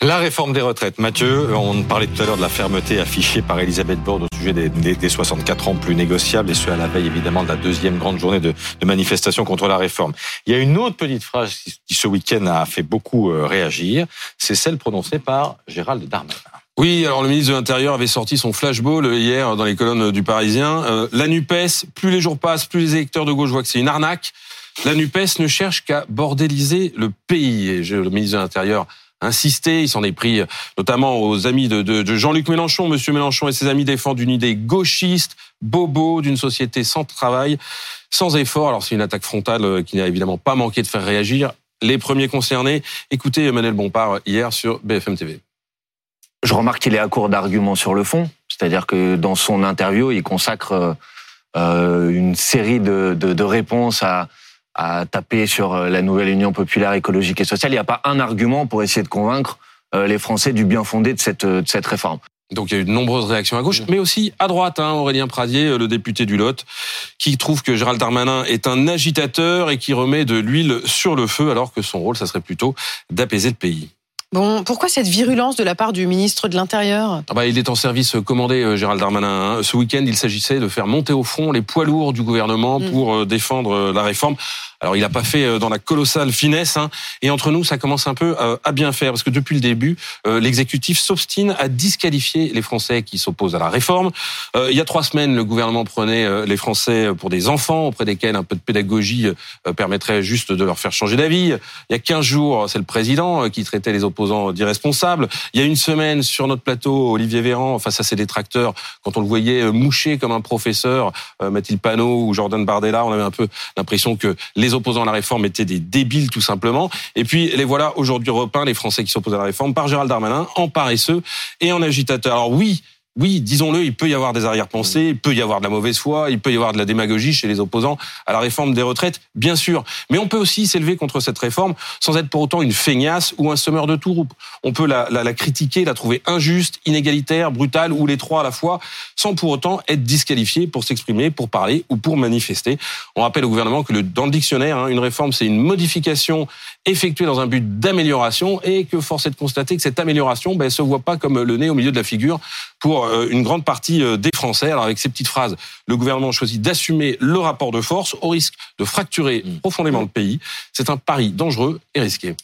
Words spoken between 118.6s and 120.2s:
les Français qui s'opposent à la réforme, par Gérald